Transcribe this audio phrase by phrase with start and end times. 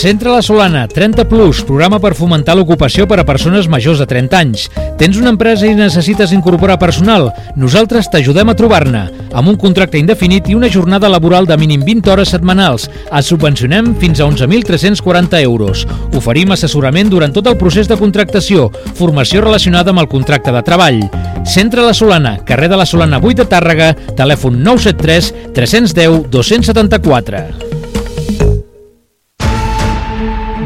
[0.00, 4.38] Centre La Solana, 30 Plus, programa per fomentar l'ocupació per a persones majors de 30
[4.38, 4.62] anys.
[4.96, 7.26] Tens una empresa i necessites incorporar personal?
[7.60, 9.02] Nosaltres t'ajudem a trobar-ne,
[9.36, 12.88] amb un contracte indefinit i una jornada laboral de mínim 20 hores setmanals.
[12.88, 15.84] Et subvencionem fins a 11.340 euros.
[16.16, 21.02] Oferim assessorament durant tot el procés de contractació, formació relacionada amb el contracte de treball.
[21.44, 27.79] Centre La Solana, carrer de la Solana 8 de Tàrrega, telèfon 973 310 274.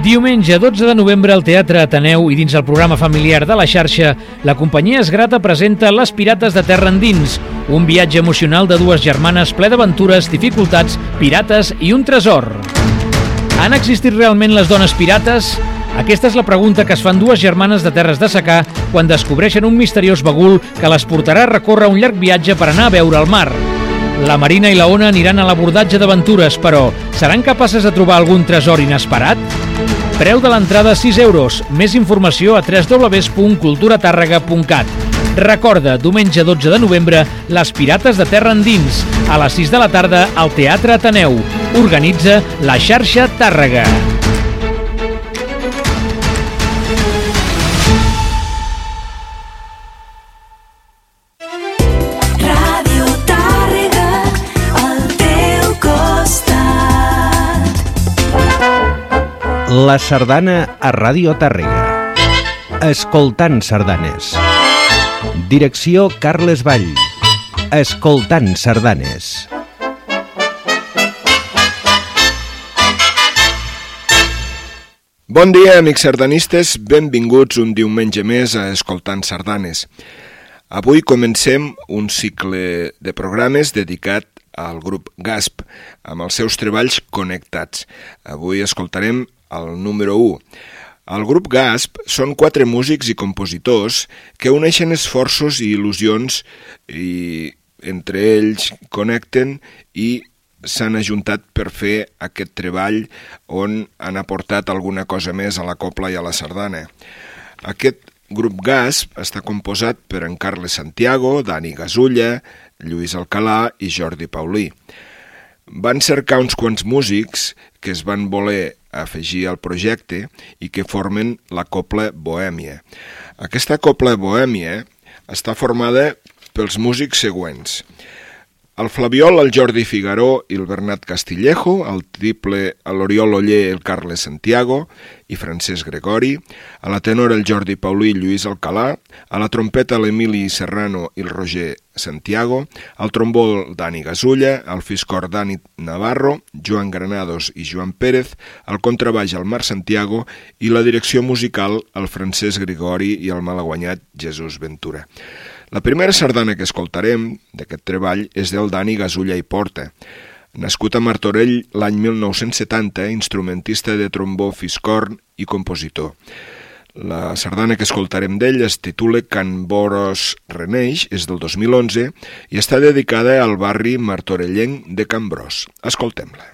[0.05, 4.11] Diumenge 12 de novembre al Teatre Ateneu i dins el programa familiar de la xarxa,
[4.45, 7.39] la companyia Esgrata presenta Les Pirates de Terra Endins,
[7.73, 12.51] un viatge emocional de dues germanes ple d'aventures, dificultats, pirates i un tresor.
[13.65, 15.55] Han existit realment les dones pirates?
[15.97, 18.61] Aquesta és la pregunta que es fan dues germanes de terres de secà
[18.93, 22.91] quan descobreixen un misteriós bagul que les portarà a recórrer un llarg viatge per anar
[22.91, 23.49] a veure el mar.
[24.29, 28.45] La Marina i la Ona aniran a l'abordatge d'aventures, però seran capaces de trobar algun
[28.45, 29.64] tresor inesperat?
[30.19, 31.65] Preu de l'entrada 6 euros.
[31.75, 34.87] Més informació a www.culturatàrrega.cat.
[35.35, 39.91] Recorda, diumenge 12 de novembre, Les Pirates de Terra Endins, a les 6 de la
[39.91, 41.35] tarda al Teatre Ateneu.
[41.83, 43.83] Organitza la xarxa Tàrrega.
[59.75, 62.13] La sardana a Ràdio Tàrrega.
[62.87, 64.29] Escoltant sardanes.
[65.51, 66.85] Direcció Carles Vall.
[67.75, 69.49] Escoltant sardanes.
[75.27, 76.77] Bon dia, amics sardanistes.
[76.79, 79.89] Benvinguts un diumenge més a Escoltant Sardanes.
[80.71, 85.65] Avui comencem un cicle de programes dedicat al grup GASP,
[86.07, 87.89] amb els seus treballs connectats.
[88.23, 89.25] Avui escoltarem
[89.59, 90.39] el número 1.
[91.15, 94.07] El grup GASP són quatre músics i compositors
[94.41, 96.41] que uneixen esforços i il·lusions
[96.89, 97.53] i
[97.85, 99.59] entre ells connecten
[99.93, 100.25] i
[100.65, 103.03] s'han ajuntat per fer aquest treball
[103.53, 106.87] on han aportat alguna cosa més a la copla i a la sardana.
[107.69, 108.01] Aquest
[108.33, 112.39] grup GASP està composat per en Carles Santiago, Dani Gasulla,
[112.81, 114.71] Lluís Alcalà i Jordi Paulí.
[115.85, 117.53] Van cercar uns quants músics
[117.85, 120.25] que es van voler afegir al projecte
[120.65, 122.81] i que formen la Copla Bohèmia.
[123.37, 124.85] Aquesta Copla Bohèmia
[125.29, 126.15] està formada
[126.57, 127.83] pels músics següents.
[128.77, 134.25] El Flaviol, el Jordi Figaró i el Bernat Castillejo, el triple, l'Oriol Oller, el Carles
[134.27, 134.89] Santiago
[135.31, 136.33] i Francesc Gregori,
[136.83, 138.89] a la tenor el Jordi Paulí i Lluís Alcalà,
[139.31, 142.65] a la trompeta l'Emili Serrano i el Roger Santiago,
[142.99, 148.35] al trombó el Dani Gasulla, al fiscor Dani Navarro, Joan Granados i Joan Pérez,
[148.67, 150.27] al contrabaix el Marc Santiago
[150.59, 155.07] i la direcció musical el Francesc Gregori i el malaguanyat Jesús Ventura.
[155.71, 159.91] La primera sardana que escoltarem d'aquest treball és del Dani Gasulla i Porta.
[160.55, 166.13] Nascut a Martorell l'any 1970, instrumentista de trombó fiscorn i compositor.
[166.95, 172.11] La sardana que escoltarem d'ell es titula Can Boros Reneix, és del 2011
[172.55, 175.65] i està dedicada al barri martorellenc de Can Bros.
[175.83, 176.54] Escoltem-la.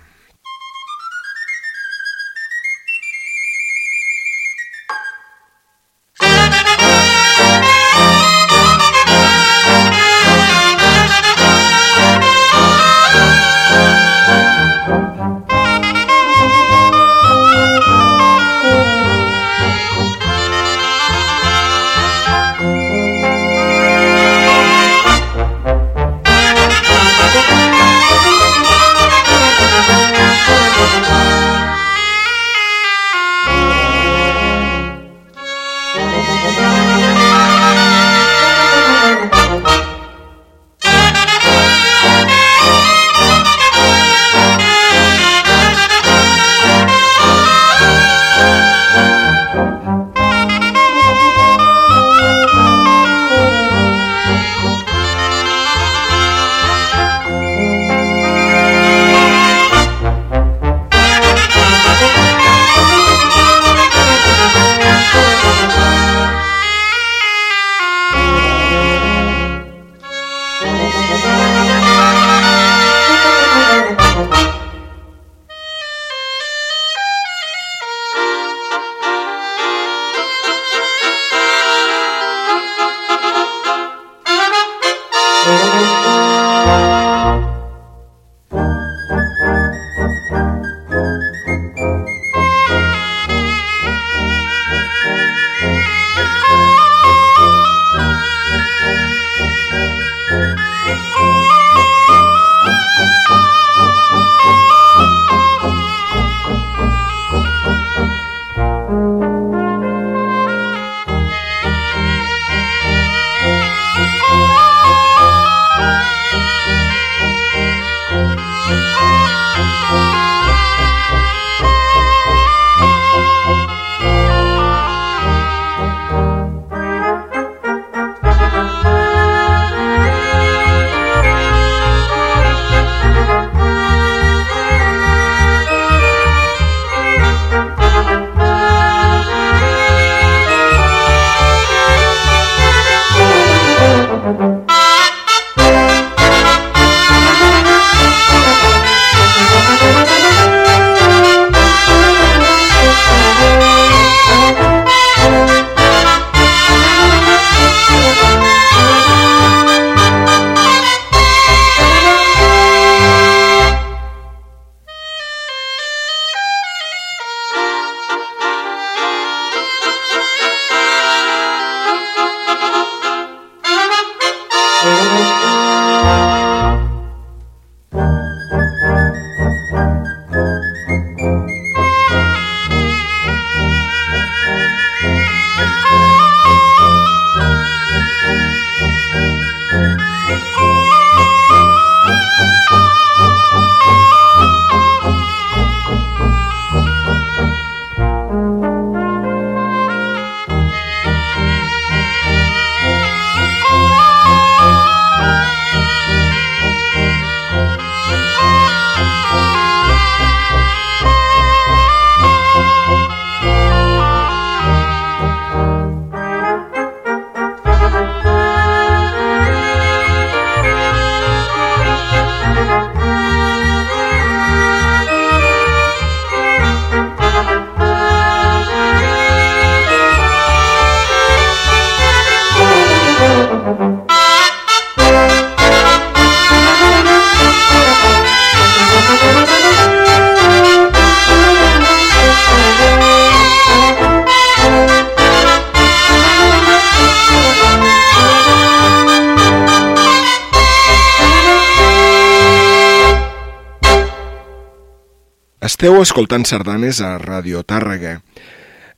[255.80, 258.18] Esteu escoltant sardanes a Radio Tàrrega,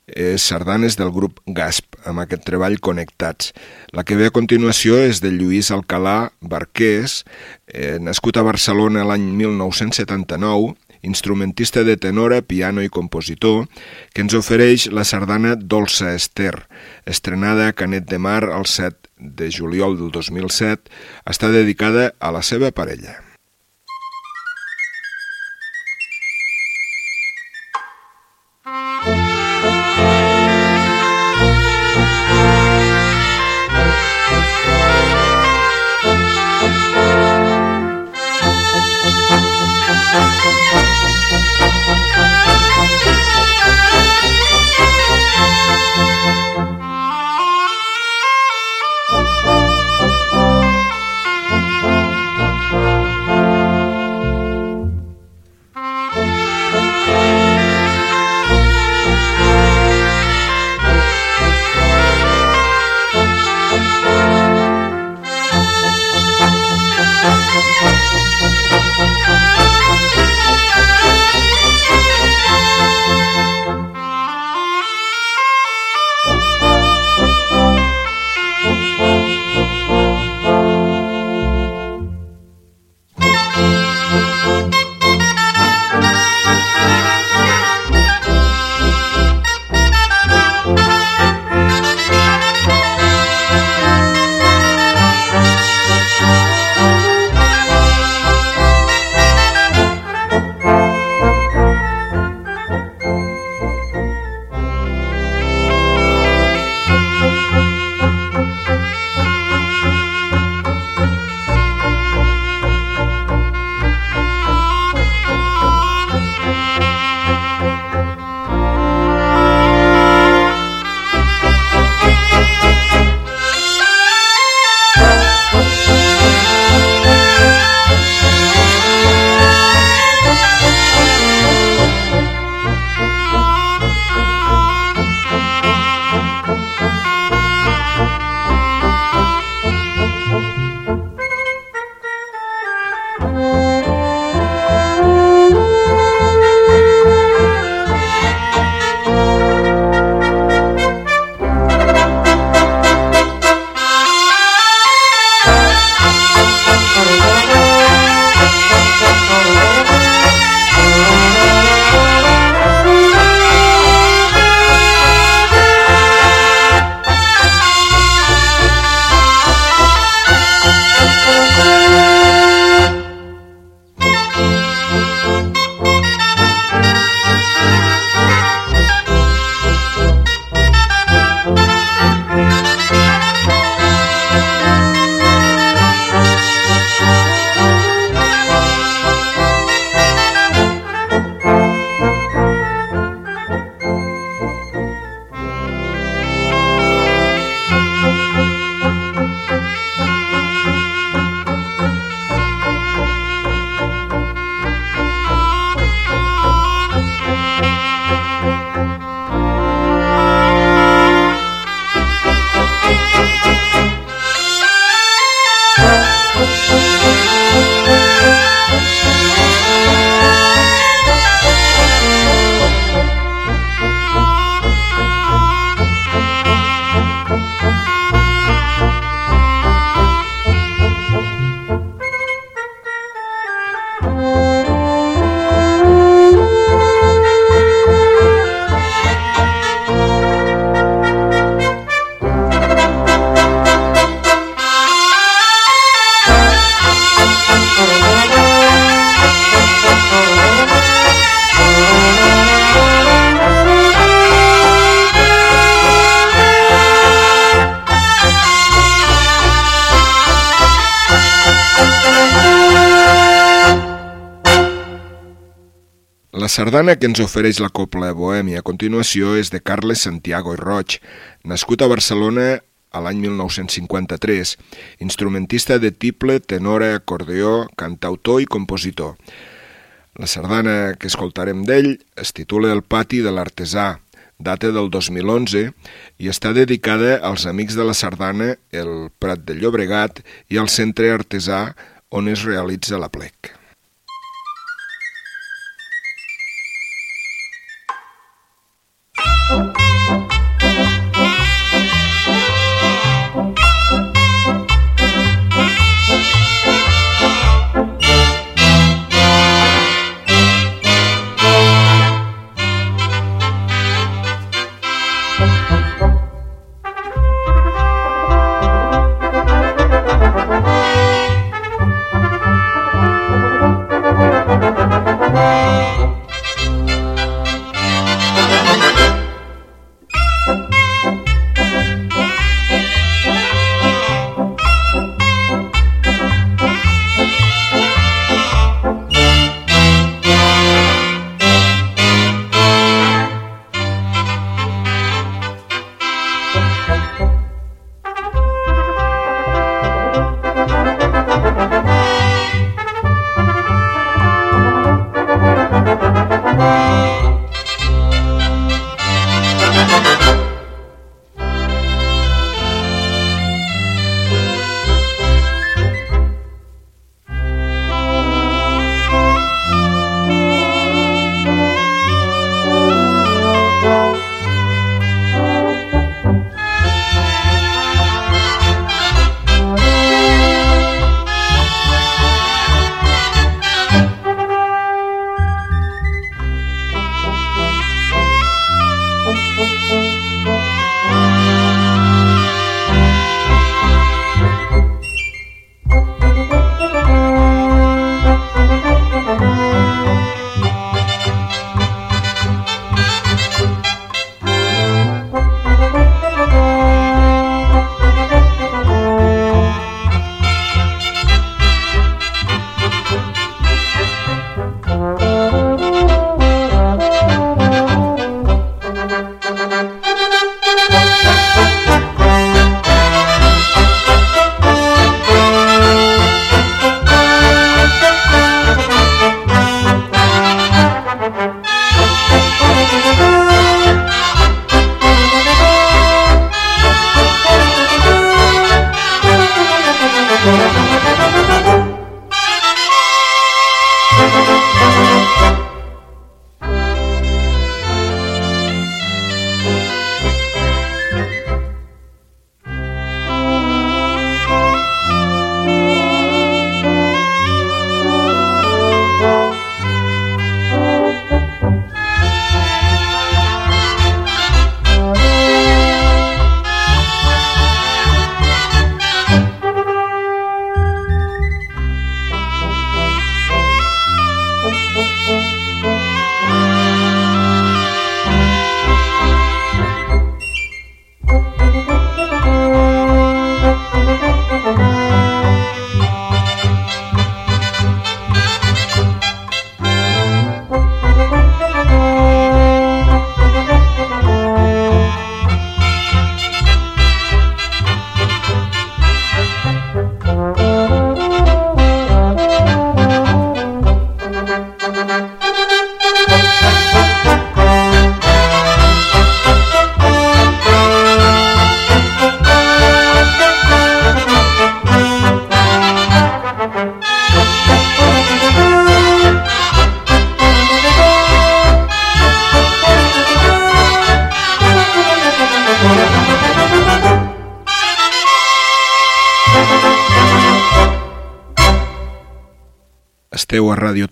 [0.03, 3.53] és sardanes del grup GASP, amb aquest treball Connectats.
[3.95, 7.21] La que ve a continuació és de Lluís Alcalà Barqués,
[7.71, 10.75] eh, nascut a Barcelona l'any 1979,
[11.07, 13.69] instrumentista de tenora, piano i compositor,
[14.11, 16.67] que ens ofereix la sardana Dolça Ester,
[17.05, 19.07] estrenada a Canet de Mar el 7
[19.39, 20.91] de juliol del 2007,
[21.23, 23.22] està dedicada a la seva parella.
[266.63, 270.93] Sardana que ens ofereix la Copla Bohèmia a continuació és de Carles Santiago i Roig,
[271.43, 272.45] nascut a Barcelona
[272.95, 274.53] a l'any 1953,
[275.03, 279.17] instrumentista de tiple, tenora, acordeó, cantautor i compositor.
[280.15, 283.97] La sardana que escoltarem d'ell es titula El pati de l'artesà,
[284.39, 285.65] data del 2011
[286.23, 291.11] i està dedicada als amics de la sardana, el Prat de Llobregat i al centre
[291.11, 291.65] artesà
[292.07, 293.51] on es realitza la plec.
[299.49, 299.82] Oh.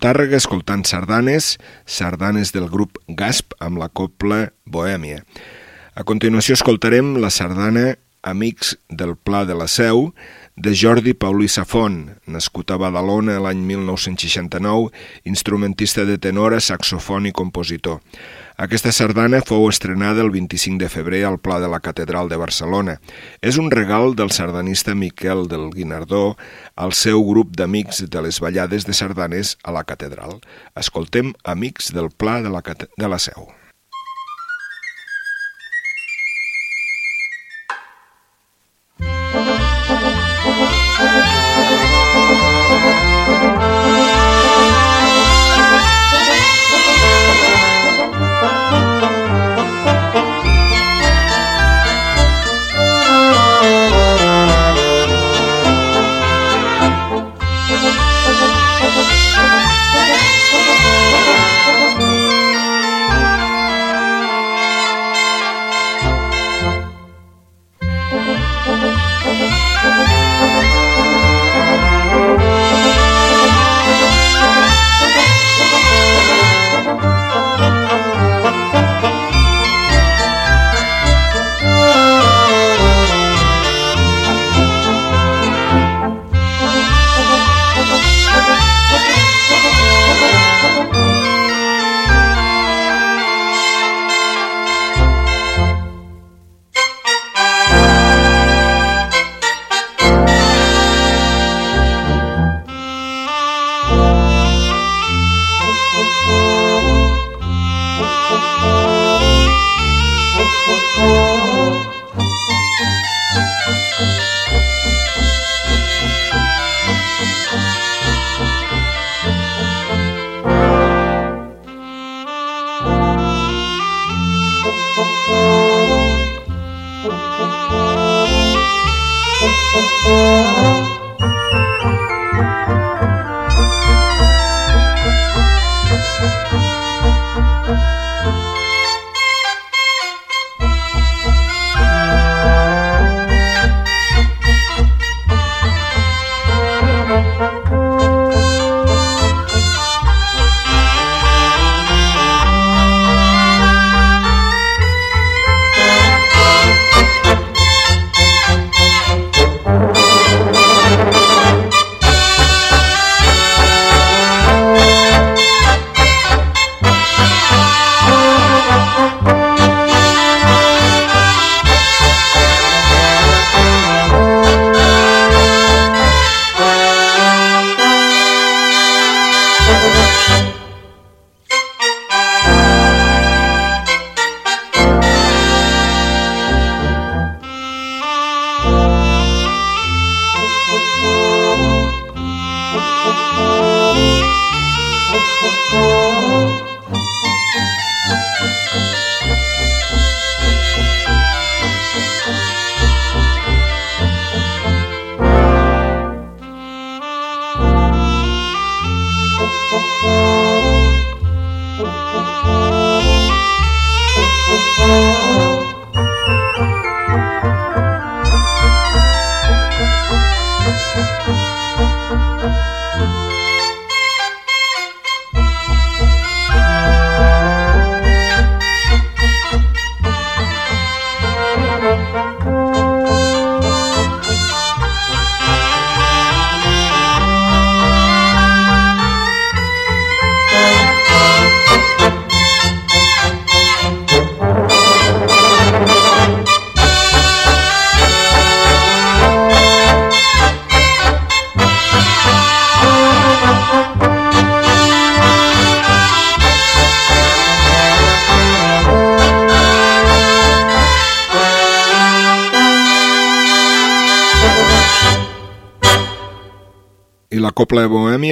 [0.02, 5.20] Tàrrega escoltant sardanes, sardanes del grup Gasp amb la copla Bohèmia.
[5.94, 7.92] A continuació escoltarem la sardana
[8.26, 10.08] Amics del Pla de la Seu,
[10.58, 14.90] de Jordi Paulí Safon, nascut a Badalona l'any 1969,
[15.22, 18.02] instrumentista de tenora, saxofon i compositor.
[18.62, 22.92] Aquesta sardana fou estrenada el 25 de febrer al Pla de la Catedral de Barcelona.
[23.42, 26.36] És un regal del sardanista Miquel del Guinardó
[26.76, 30.38] al seu grup d'amics de les ballades de sardanes a la Catedral.
[30.78, 33.50] Escoltem Amics del Pla de la, de la Seu.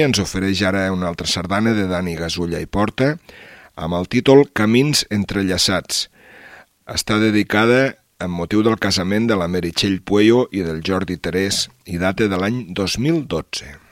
[0.01, 3.11] Bohèmia ens ofereix ara una altra sardana de Dani Gasulla i Porta
[3.77, 6.07] amb el títol Camins entrellaçats.
[6.89, 12.01] Està dedicada amb motiu del casament de la Meritxell Puello i del Jordi Terès i
[12.01, 13.90] data de l'any 2012.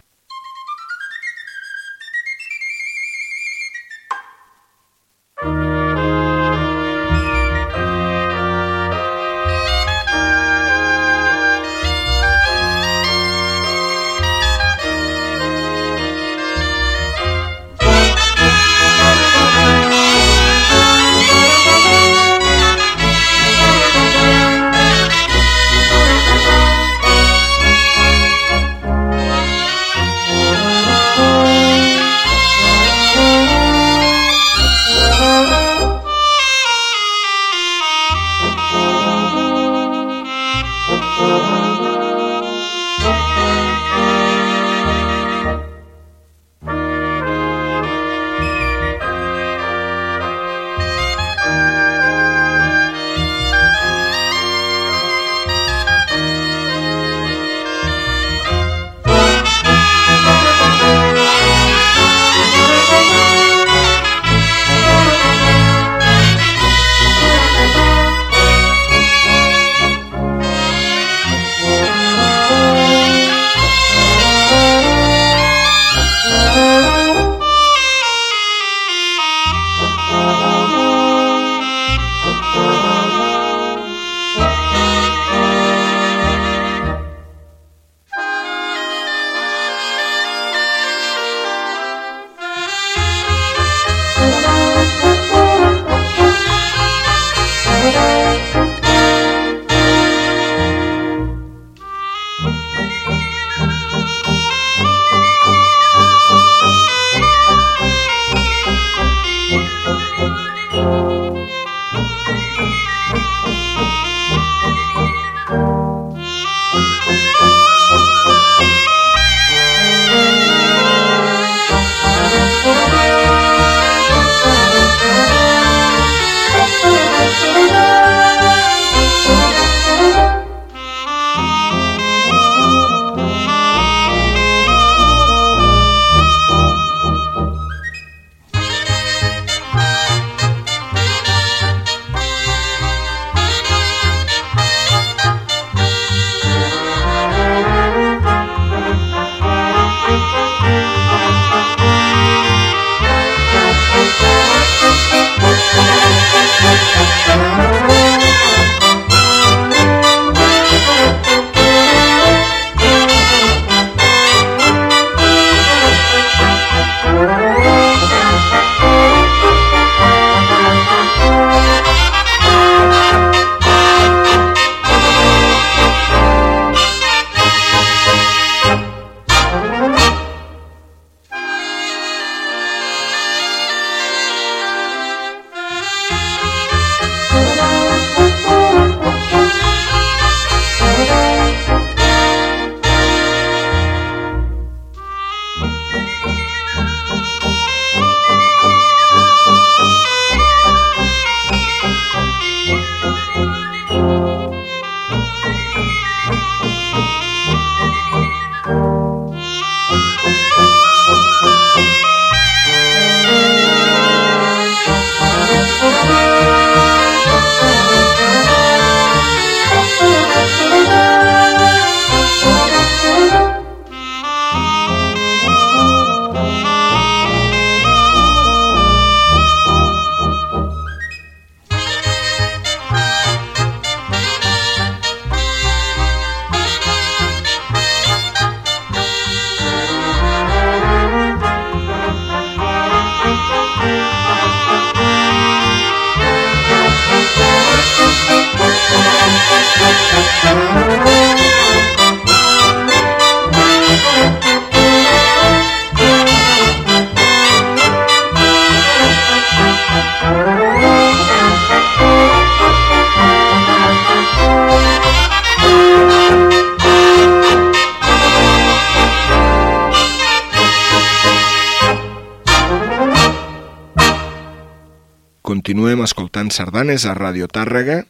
[276.49, 278.05] Escoltant sardanes a Radio Tàrrega.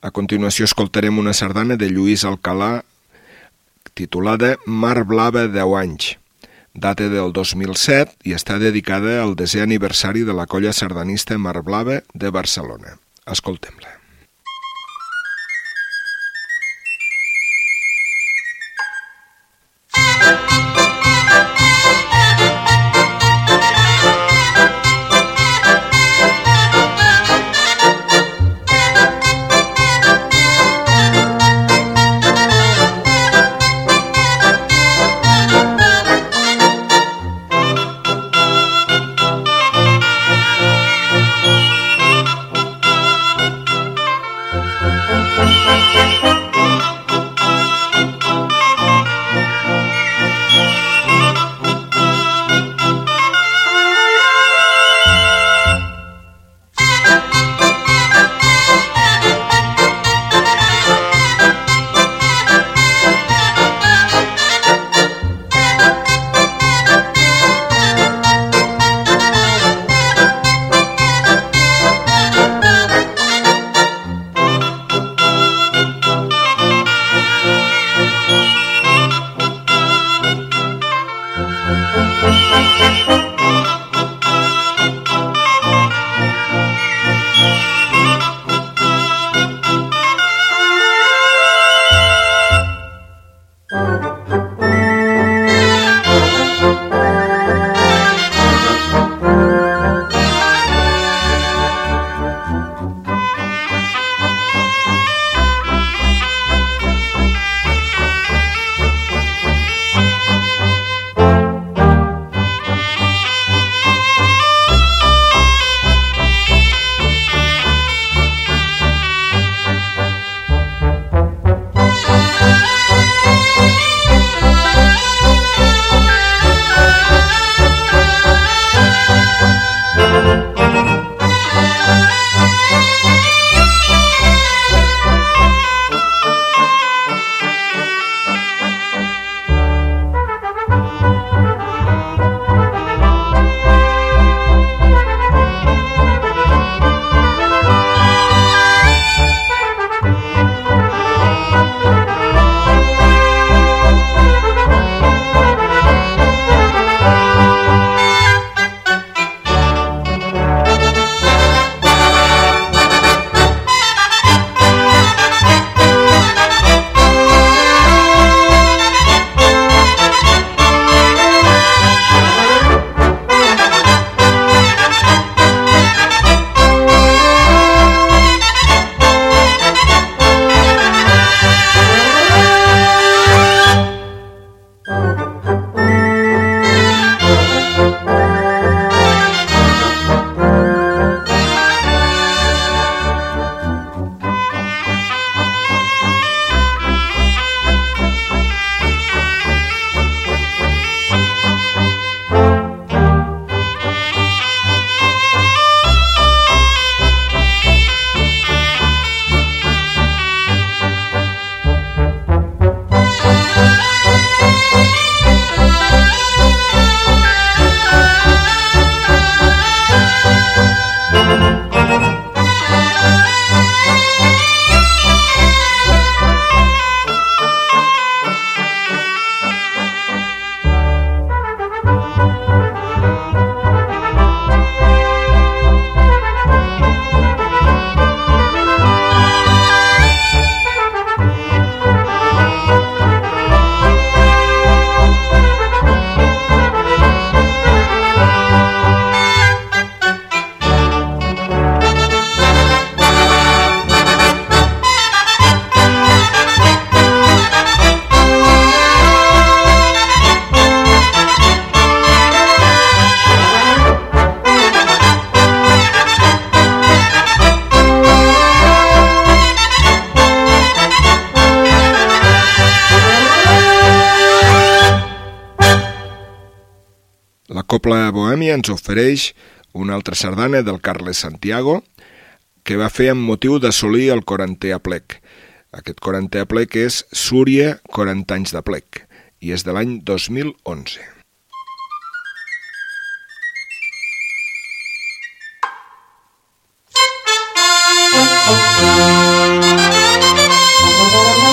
[0.00, 2.82] A continuació escoltarem una sardana de Lluís Alcalà
[3.94, 6.16] titulada Mar Blava 10 anys.
[6.74, 12.02] Data del 2007 i està dedicada al desè aniversari de la colla sardanista Mar Blava
[12.14, 12.96] de Barcelona.
[13.26, 14.01] Escoltem-la.
[278.52, 279.30] Ens ofereix
[279.72, 281.80] una altra sardana del Carles Santiago
[282.62, 285.18] que va fer amb motiu d'assolir el 40è aplec.
[285.72, 289.06] Aquest 40è aplec és Súria 40 anys de plec
[289.40, 291.00] i és de l'any 2011.
[301.12, 301.51] torna a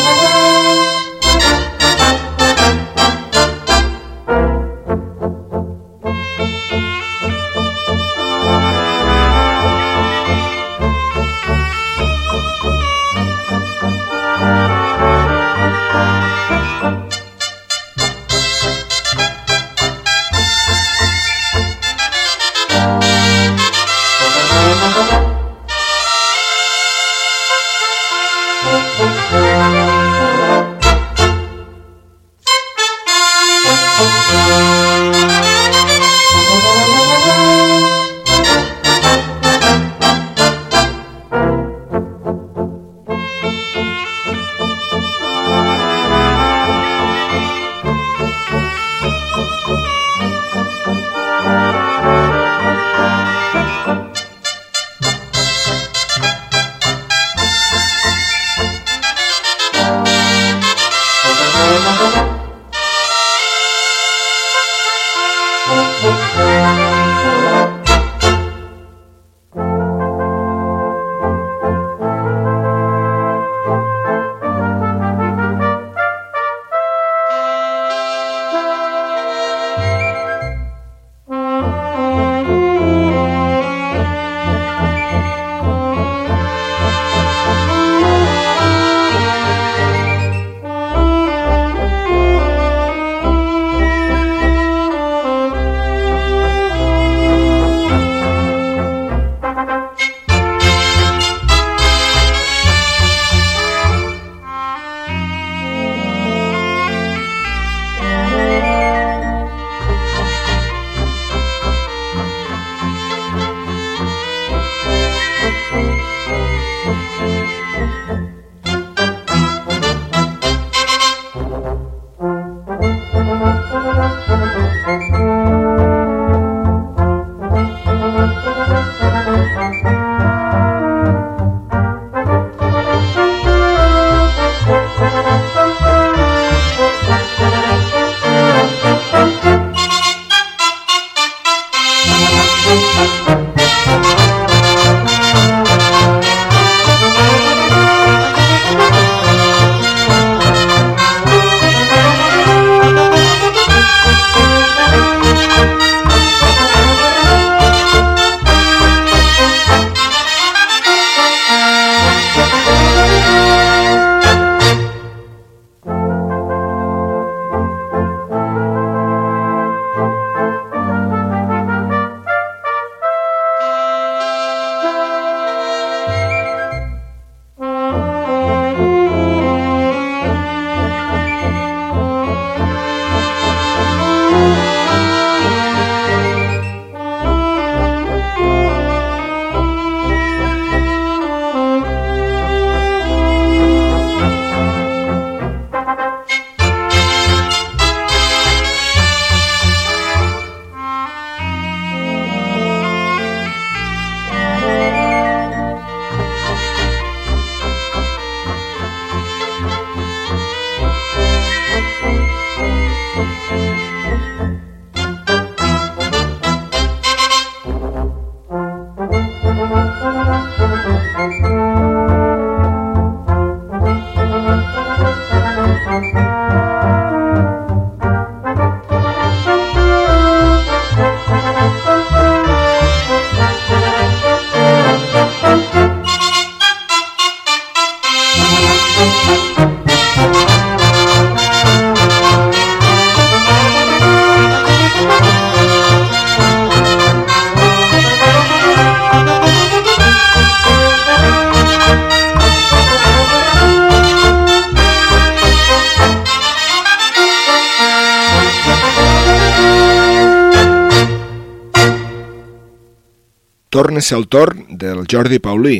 [264.01, 265.79] ser el torn del Jordi Paulí.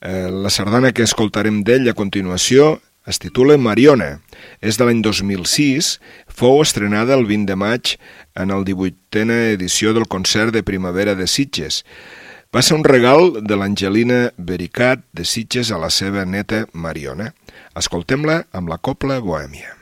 [0.00, 4.18] Eh, la sardana que escoltarem d'ell a continuació es titula Mariona.
[4.60, 5.96] És de l'any 2006,
[6.26, 7.94] fou estrenada el 20 de maig
[8.34, 11.84] en el 18a edició del concert de primavera de Sitges.
[12.54, 17.32] Va ser un regal de l'Angelina Bericat de Sitges a la seva neta Mariona.
[17.76, 19.75] Escoltem-la amb la Copla Bohèmia.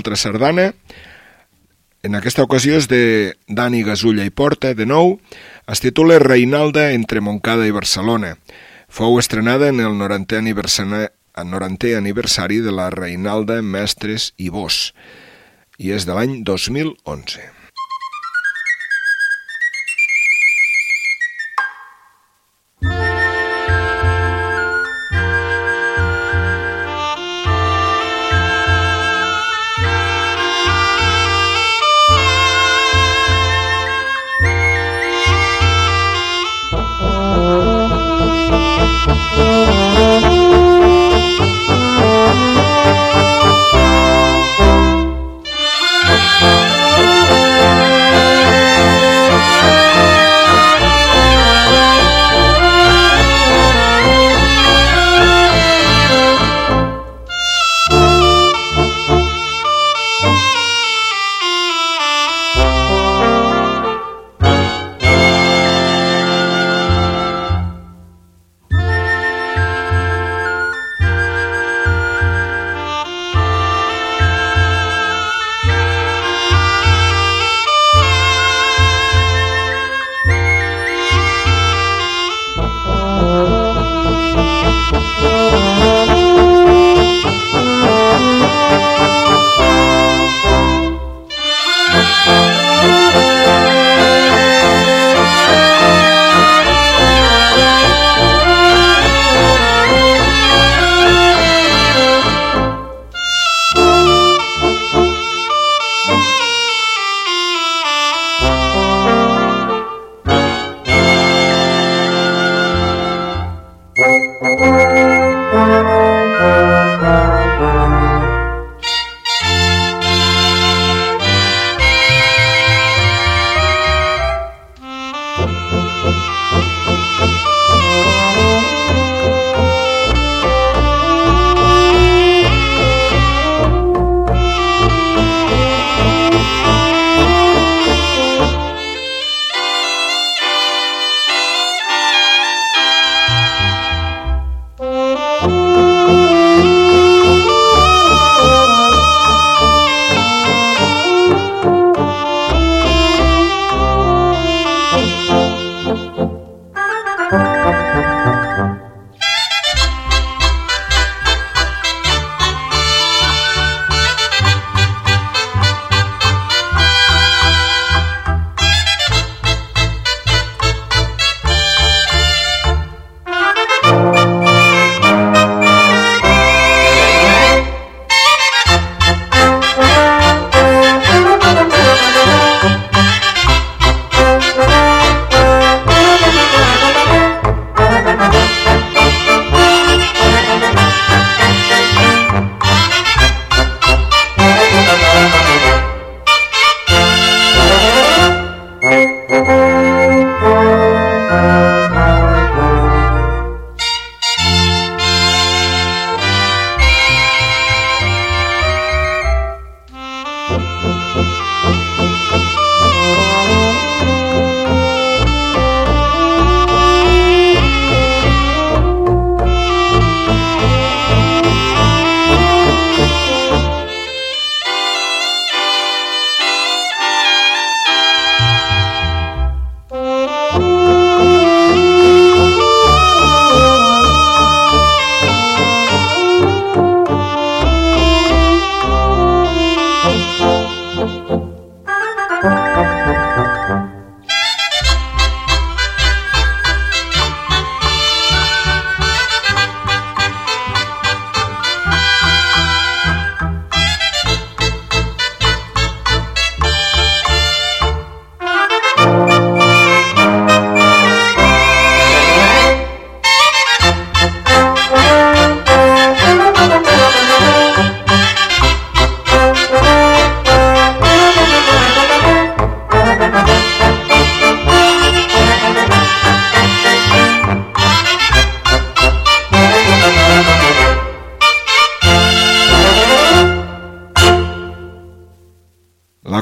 [0.00, 0.72] Altra sardana.
[2.02, 5.18] En aquesta ocasió és de Dani Gasulla i Porta, de nou.
[5.68, 8.34] Es titula Reinalda entre Moncada i Barcelona.
[8.88, 11.06] Fou estrenada en el 90è aniversari,
[11.40, 14.96] el 90è aniversari de la Reinalda Mestres i Bosch
[15.80, 17.59] i és de l'any 2011.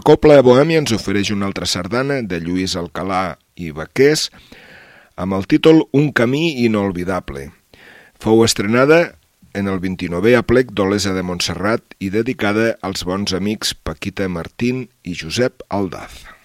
[0.09, 4.23] Copla Bohèmia ens ofereix una altra sardana de Lluís Alcalà i Baqués
[5.21, 7.43] amb el títol Un camí inolvidable.
[8.17, 9.03] Fou estrenada
[9.53, 15.13] en el 29è aplec d'Olesa de Montserrat i dedicada als bons amics Paquita Martín i
[15.13, 16.38] Josep Aldaz.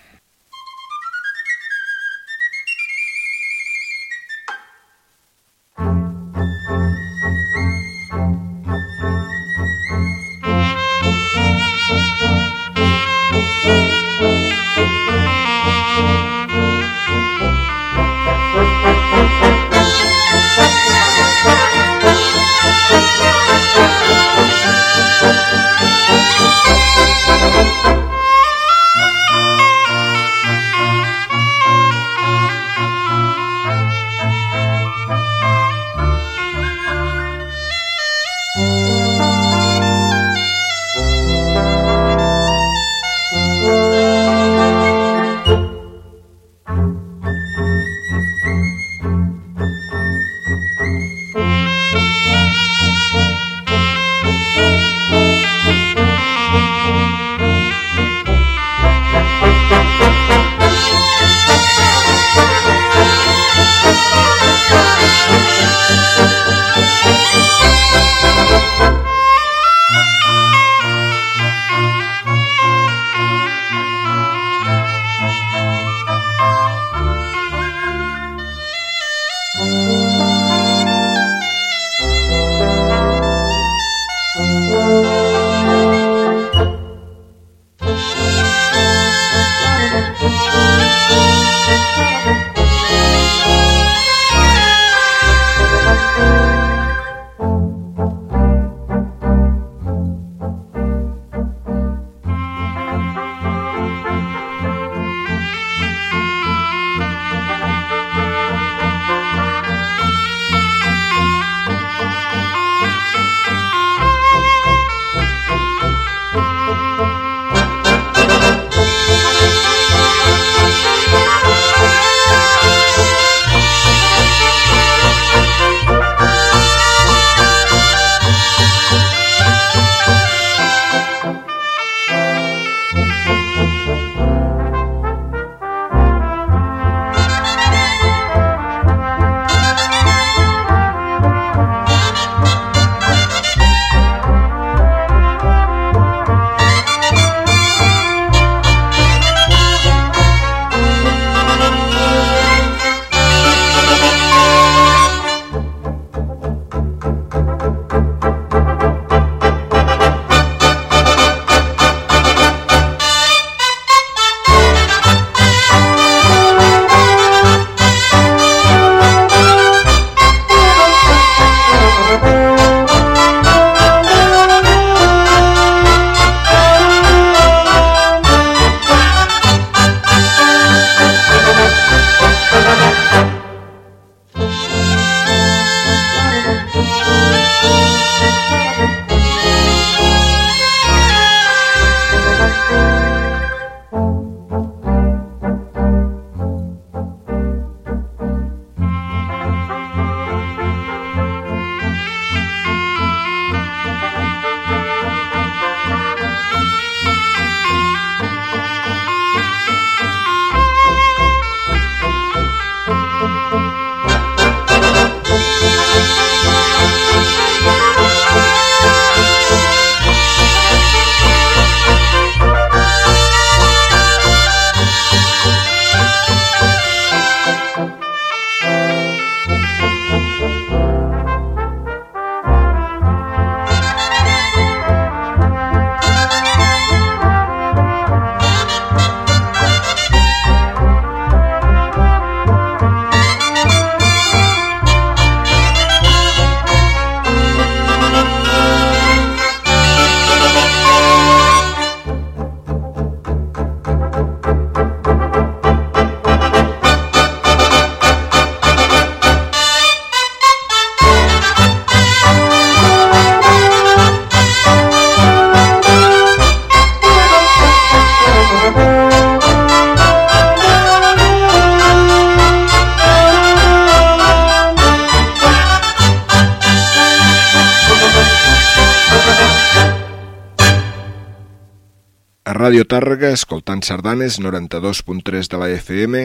[282.74, 286.22] Ràdio Tàrrega, escoltant sardanes 92.3 de la FM.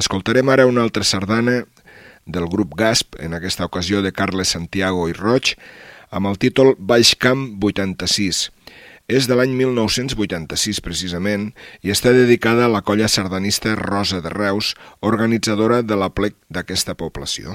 [0.00, 1.60] Escoltarem ara una altra sardana
[2.26, 5.52] del grup Gasp, en aquesta ocasió de Carles Santiago i Roig,
[6.10, 8.48] amb el títol Baix Camp 86.
[9.06, 11.52] És de l'any 1986, precisament,
[11.86, 14.74] i està dedicada a la colla sardanista Rosa de Reus,
[15.06, 17.54] organitzadora de la plec d'aquesta població.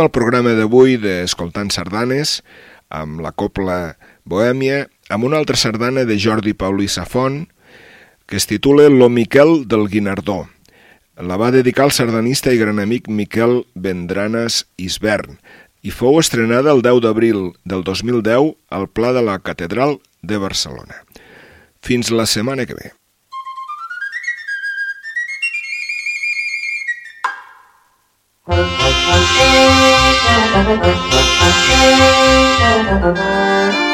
[0.00, 2.38] El programa d'avui d'Escoltant Sardanes
[2.88, 7.42] amb la Copla Bohèmia, amb una altra sardana de Jordi Paulí Safont,
[8.24, 10.46] que es titula Lo Miquel del Guinardó.
[11.20, 15.36] La va dedicar al sardanista i gran amic Miquel Vendranes Isbern
[15.84, 21.04] i fou estrenada el 10 d'abril del 2010 al Pla de la Catedral de Barcelona.
[21.84, 22.94] Fins la setmana que ve.
[28.50, 28.80] Thank
[33.74, 33.89] you.